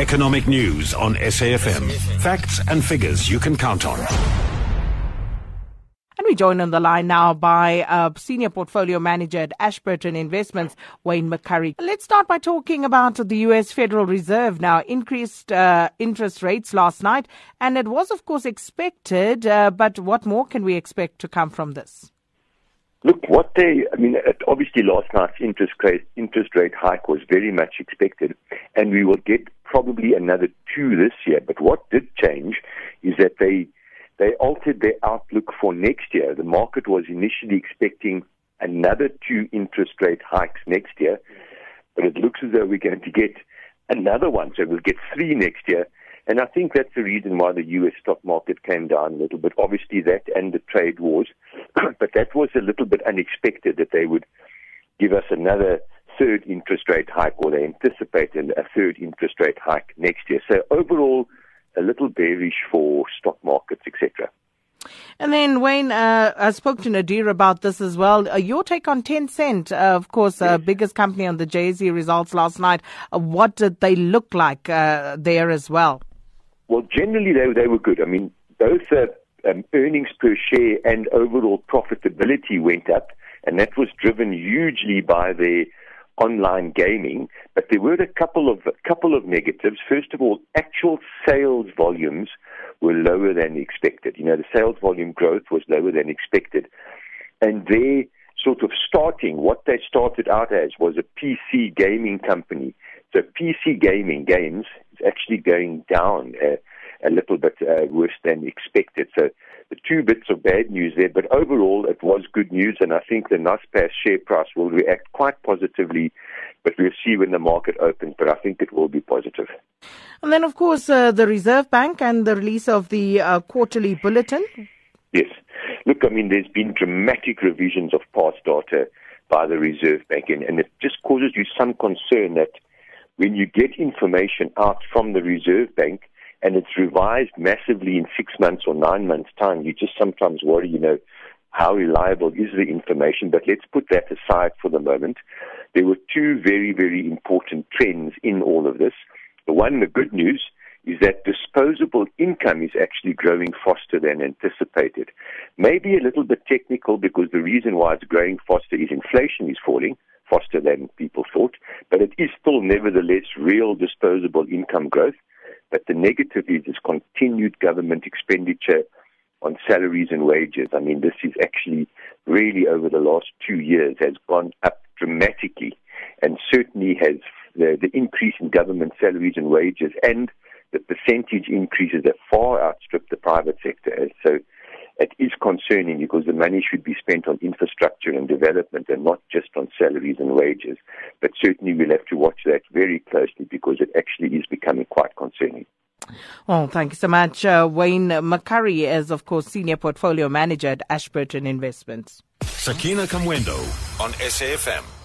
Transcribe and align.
Economic 0.00 0.48
news 0.48 0.94
on 0.94 1.14
SAFM. 1.16 1.90
Facts 2.22 2.58
and 2.68 2.82
figures 2.82 3.28
you 3.28 3.38
can 3.38 3.54
count 3.54 3.84
on. 3.84 3.98
And 6.16 6.24
we 6.24 6.34
join 6.34 6.58
on 6.62 6.70
the 6.70 6.80
line 6.80 7.06
now 7.06 7.34
by 7.34 7.82
uh, 7.82 8.08
Senior 8.16 8.48
Portfolio 8.48 8.98
Manager 8.98 9.40
at 9.40 9.52
Ashburton 9.60 10.16
Investments, 10.16 10.74
Wayne 11.04 11.28
McCurrie. 11.28 11.74
Let's 11.78 12.04
start 12.04 12.26
by 12.26 12.38
talking 12.38 12.82
about 12.82 13.16
the 13.16 13.36
U.S. 13.48 13.72
Federal 13.72 14.06
Reserve 14.06 14.58
now. 14.58 14.80
Increased 14.88 15.52
uh, 15.52 15.90
interest 15.98 16.42
rates 16.42 16.72
last 16.72 17.02
night, 17.02 17.28
and 17.60 17.76
it 17.76 17.86
was, 17.86 18.10
of 18.10 18.24
course, 18.24 18.46
expected, 18.46 19.46
uh, 19.46 19.70
but 19.70 19.98
what 19.98 20.24
more 20.24 20.46
can 20.46 20.64
we 20.64 20.76
expect 20.76 21.18
to 21.18 21.28
come 21.28 21.50
from 21.50 21.72
this? 21.72 22.10
Look, 23.02 23.24
what 23.28 23.52
they, 23.56 23.86
I 23.92 23.96
mean, 23.96 24.16
obviously 24.46 24.82
last 24.82 25.08
night's 25.14 25.40
interest 25.40 25.72
rate, 25.82 26.06
interest 26.16 26.50
rate 26.54 26.74
hike 26.78 27.08
was 27.08 27.20
very 27.30 27.50
much 27.50 27.76
expected, 27.78 28.34
and 28.76 28.90
we 28.90 29.04
will 29.04 29.20
get 29.24 29.48
probably 29.64 30.12
another 30.12 30.48
two 30.74 30.96
this 30.96 31.14
year. 31.26 31.40
But 31.44 31.62
what 31.62 31.88
did 31.90 32.14
change 32.16 32.56
is 33.02 33.14
that 33.18 33.36
they 33.40 33.68
they 34.18 34.34
altered 34.34 34.82
their 34.82 34.96
outlook 35.02 35.50
for 35.58 35.72
next 35.72 36.12
year. 36.12 36.34
The 36.34 36.44
market 36.44 36.86
was 36.86 37.04
initially 37.08 37.56
expecting 37.56 38.22
another 38.60 39.08
two 39.26 39.48
interest 39.50 39.92
rate 40.02 40.20
hikes 40.28 40.60
next 40.66 40.92
year, 40.98 41.18
but 41.96 42.04
it 42.04 42.16
looks 42.16 42.40
as 42.44 42.52
though 42.52 42.66
we're 42.66 42.76
going 42.76 43.00
to 43.00 43.10
get 43.10 43.34
another 43.88 44.28
one. 44.28 44.52
So 44.56 44.64
we'll 44.66 44.80
get 44.80 44.96
three 45.14 45.34
next 45.34 45.62
year. 45.66 45.86
And 46.26 46.38
I 46.38 46.44
think 46.44 46.72
that's 46.74 46.94
the 46.94 47.02
reason 47.02 47.38
why 47.38 47.52
the 47.52 47.64
U.S. 47.64 47.94
stock 48.00 48.22
market 48.24 48.62
came 48.62 48.88
down 48.88 49.14
a 49.14 49.16
little 49.16 49.38
bit. 49.38 49.52
Obviously, 49.58 50.02
that 50.02 50.24
and 50.36 50.52
the 50.52 50.60
trade 50.60 51.00
wars, 51.00 51.28
but 51.98 52.10
that 52.14 52.34
was 52.34 52.48
a 52.54 52.60
little 52.60 52.86
bit 52.86 53.00
unexpected 53.06 53.76
that 53.78 53.90
they 53.92 54.06
would 54.06 54.24
give 54.98 55.12
us 55.12 55.24
another 55.30 55.80
third 56.18 56.44
interest 56.46 56.88
rate 56.88 57.08
hike, 57.10 57.34
or 57.38 57.50
they 57.50 57.64
anticipate 57.64 58.34
a 58.36 58.64
third 58.74 58.98
interest 59.00 59.34
rate 59.40 59.58
hike 59.62 59.94
next 59.96 60.28
year. 60.28 60.40
So 60.50 60.62
overall, 60.70 61.26
a 61.76 61.82
little 61.82 62.08
bearish 62.08 62.62
for 62.70 63.04
stock 63.18 63.38
markets, 63.42 63.82
etc. 63.86 64.30
And 65.18 65.32
then, 65.32 65.60
Wayne, 65.60 65.92
uh, 65.92 66.32
I 66.36 66.50
spoke 66.52 66.82
to 66.82 66.90
Nadir 66.90 67.28
about 67.28 67.60
this 67.60 67.80
as 67.80 67.96
well. 67.96 68.28
Uh, 68.28 68.36
your 68.36 68.64
take 68.64 68.88
on 68.88 69.02
Tencent, 69.02 69.72
uh, 69.72 69.96
of 69.96 70.08
course, 70.08 70.40
uh, 70.40 70.56
yes. 70.58 70.60
biggest 70.64 70.94
company 70.94 71.26
on 71.26 71.36
the 71.36 71.46
JSE 71.46 71.92
results 71.92 72.32
last 72.32 72.58
night. 72.58 72.82
Uh, 73.12 73.18
what 73.18 73.56
did 73.56 73.80
they 73.80 73.94
look 73.94 74.32
like 74.32 74.70
uh, 74.70 75.16
there 75.18 75.50
as 75.50 75.68
well? 75.68 76.02
Well, 76.68 76.82
generally, 76.90 77.32
they, 77.32 77.52
they 77.52 77.66
were 77.66 77.78
good. 77.78 78.00
I 78.00 78.06
mean, 78.06 78.30
both 78.58 78.82
um, 79.48 79.64
earnings 79.74 80.08
per 80.18 80.36
share 80.36 80.78
and 80.84 81.08
overall 81.08 81.62
profitability 81.68 82.60
went 82.60 82.90
up, 82.90 83.08
and 83.44 83.58
that 83.58 83.76
was 83.76 83.88
driven 84.02 84.32
hugely 84.32 85.00
by 85.00 85.32
the 85.32 85.64
online 86.20 86.72
gaming, 86.74 87.28
but 87.54 87.64
there 87.70 87.80
were 87.80 87.94
a 87.94 88.06
couple 88.06 88.52
of 88.52 88.58
a 88.66 88.88
couple 88.88 89.16
of 89.16 89.24
negatives. 89.24 89.78
First 89.88 90.12
of 90.12 90.20
all, 90.20 90.38
actual 90.56 90.98
sales 91.26 91.66
volumes 91.76 92.28
were 92.80 92.92
lower 92.92 93.32
than 93.34 93.56
expected. 93.56 94.16
You 94.18 94.26
know, 94.26 94.36
the 94.36 94.44
sales 94.54 94.76
volume 94.80 95.12
growth 95.12 95.44
was 95.50 95.62
lower 95.68 95.90
than 95.90 96.10
expected, 96.10 96.66
and 97.40 97.66
they 97.66 98.08
sort 98.42 98.62
of 98.62 98.70
starting 98.86 99.38
what 99.38 99.62
they 99.66 99.80
started 99.86 100.28
out 100.28 100.52
as 100.52 100.70
was 100.78 100.96
a 100.96 101.20
PC 101.20 101.74
gaming 101.74 102.18
company. 102.18 102.74
So 103.14 103.20
PC 103.20 103.80
gaming 103.80 104.24
games 104.24 104.66
is 104.92 105.06
actually 105.06 105.38
going 105.38 105.84
down 105.92 106.34
uh, 106.42 106.56
a 107.04 107.10
little 107.10 107.36
bit 107.36 107.56
uh, 107.62 107.86
worse 107.90 108.12
than 108.24 108.46
expected. 108.46 109.08
So 109.18 109.30
the 109.70 109.76
two 109.88 110.02
bits 110.02 110.28
of 110.28 110.42
bad 110.42 110.70
news 110.70 110.94
there, 110.96 111.08
but 111.08 111.30
overall 111.32 111.86
it 111.86 112.02
was 112.02 112.22
good 112.32 112.52
news, 112.52 112.76
and 112.80 112.92
I 112.92 113.00
think 113.08 113.28
the 113.28 113.36
Naspers 113.36 113.90
share 114.04 114.18
price 114.18 114.48
will 114.56 114.70
react 114.70 115.12
quite 115.12 115.42
positively, 115.42 116.12
but 116.64 116.74
we'll 116.78 116.90
see 117.04 117.16
when 117.16 117.30
the 117.30 117.38
market 117.38 117.76
opens, 117.80 118.14
but 118.18 118.28
I 118.28 118.34
think 118.34 118.60
it 118.60 118.72
will 118.72 118.88
be 118.88 119.00
positive. 119.00 119.48
And 120.22 120.32
then, 120.32 120.44
of 120.44 120.54
course, 120.54 120.90
uh, 120.90 121.12
the 121.12 121.26
Reserve 121.26 121.70
Bank 121.70 122.02
and 122.02 122.26
the 122.26 122.36
release 122.36 122.68
of 122.68 122.88
the 122.90 123.20
uh, 123.20 123.40
quarterly 123.40 123.94
bulletin. 123.94 124.44
Yes. 125.12 125.28
Look, 125.86 125.98
I 126.04 126.08
mean, 126.08 126.28
there's 126.28 126.48
been 126.48 126.74
dramatic 126.74 127.42
revisions 127.42 127.94
of 127.94 128.00
past 128.14 128.36
data 128.44 128.88
by 129.28 129.46
the 129.46 129.58
Reserve 129.58 130.02
Bank, 130.08 130.24
and, 130.28 130.42
and 130.42 130.58
it 130.58 130.70
just 130.82 131.02
causes 131.02 131.32
you 131.34 131.44
some 131.58 131.74
concern 131.74 132.34
that 132.34 132.50
when 133.16 133.34
you 133.34 133.46
get 133.46 133.78
information 133.78 134.50
out 134.58 134.78
from 134.92 135.12
the 135.12 135.22
Reserve 135.22 135.74
Bank, 135.76 136.09
and 136.42 136.56
it's 136.56 136.76
revised 136.78 137.32
massively 137.36 137.96
in 137.96 138.06
six 138.16 138.32
months 138.40 138.64
or 138.66 138.74
nine 138.74 139.06
months' 139.06 139.30
time, 139.38 139.62
you 139.62 139.72
just 139.72 139.92
sometimes 139.98 140.42
worry, 140.42 140.68
you 140.68 140.78
know, 140.78 140.98
how 141.50 141.74
reliable 141.74 142.28
is 142.28 142.50
the 142.54 142.62
information. 142.62 143.30
But 143.30 143.42
let's 143.46 143.64
put 143.72 143.86
that 143.90 144.04
aside 144.10 144.52
for 144.60 144.70
the 144.70 144.78
moment. 144.78 145.18
There 145.74 145.86
were 145.86 145.98
two 146.12 146.40
very, 146.40 146.72
very 146.72 147.06
important 147.06 147.66
trends 147.72 148.14
in 148.22 148.42
all 148.42 148.66
of 148.66 148.78
this. 148.78 148.94
The 149.46 149.52
one, 149.52 149.80
the 149.80 149.86
good 149.86 150.12
news, 150.12 150.42
is 150.84 150.98
that 151.02 151.24
disposable 151.24 152.06
income 152.18 152.62
is 152.62 152.70
actually 152.80 153.12
growing 153.12 153.52
faster 153.64 154.00
than 154.00 154.22
anticipated. 154.22 155.10
Maybe 155.58 155.96
a 155.96 156.02
little 156.02 156.24
bit 156.24 156.42
technical 156.46 156.96
because 156.96 157.28
the 157.32 157.42
reason 157.42 157.76
why 157.76 157.94
it's 157.94 158.04
growing 158.04 158.38
faster 158.48 158.76
is 158.76 158.88
inflation 158.90 159.50
is 159.50 159.58
falling 159.64 159.96
faster 160.30 160.60
than 160.60 160.88
people 160.96 161.24
thought, 161.32 161.56
but 161.90 162.00
it 162.00 162.12
is 162.16 162.30
still 162.40 162.62
nevertheless 162.62 163.24
real 163.36 163.74
disposable 163.74 164.46
income 164.50 164.88
growth. 164.88 165.14
But 165.70 165.82
the 165.86 165.94
negative 165.94 166.44
is 166.48 166.64
this 166.66 166.76
continued 166.84 167.58
government 167.60 168.04
expenditure 168.04 168.82
on 169.42 169.56
salaries 169.68 170.08
and 170.10 170.26
wages. 170.26 170.68
I 170.74 170.80
mean, 170.80 171.00
this 171.00 171.14
is 171.22 171.32
actually 171.42 171.88
really 172.26 172.66
over 172.66 172.88
the 172.88 172.98
last 172.98 173.26
two 173.46 173.60
years 173.60 173.96
has 174.00 174.14
gone 174.28 174.52
up 174.62 174.82
dramatically 174.98 175.78
and 176.22 176.38
certainly 176.52 176.98
has 177.00 177.16
the, 177.56 177.78
the 177.80 177.90
increase 177.96 178.34
in 178.40 178.50
government 178.50 178.92
salaries 179.00 179.34
and 179.36 179.46
wages 179.46 179.92
and 180.02 180.30
the 180.72 180.78
percentage 180.78 181.48
increases 181.48 182.02
that 182.04 182.14
far 182.30 182.62
outstrip 182.62 183.08
the 183.08 183.16
private 183.16 183.56
sector. 183.62 184.08
So 184.24 184.38
it 185.00 185.12
is 185.18 185.32
concerning 185.40 185.98
because 185.98 186.26
the 186.26 186.32
money 186.32 186.64
should 186.68 186.84
be 186.84 186.94
spent 187.00 187.26
on 187.26 187.38
infrastructure 187.40 188.10
and 188.10 188.28
development 188.28 188.86
and 188.88 189.02
not 189.02 189.20
just 189.32 189.48
on 189.56 189.68
salaries 189.78 190.16
and 190.18 190.32
wages. 190.32 190.76
But 191.20 191.30
certainly 191.42 191.72
we'll 191.72 191.90
have 191.90 192.04
to 192.06 192.16
watch 192.16 192.40
that 192.44 192.62
very 192.70 193.00
closely 193.10 193.46
because 193.50 193.78
it 193.80 193.90
actually 193.96 194.36
is 194.36 194.44
becoming 194.48 194.84
quite 194.90 195.16
concerning. 195.16 195.66
Well, 196.46 196.66
thank 196.68 196.92
you 196.92 196.96
so 196.96 197.08
much. 197.08 197.44
Uh, 197.44 197.68
Wayne 197.70 198.08
McCurrie 198.08 198.82
is, 198.82 199.10
of 199.10 199.24
course, 199.24 199.46
Senior 199.46 199.76
Portfolio 199.76 200.28
Manager 200.28 200.68
at 200.68 200.82
Ashburton 200.90 201.46
Investments. 201.46 202.22
Sakina 202.42 203.06
Kamwendo 203.06 203.58
on 204.00 204.12
SAFM. 204.12 204.99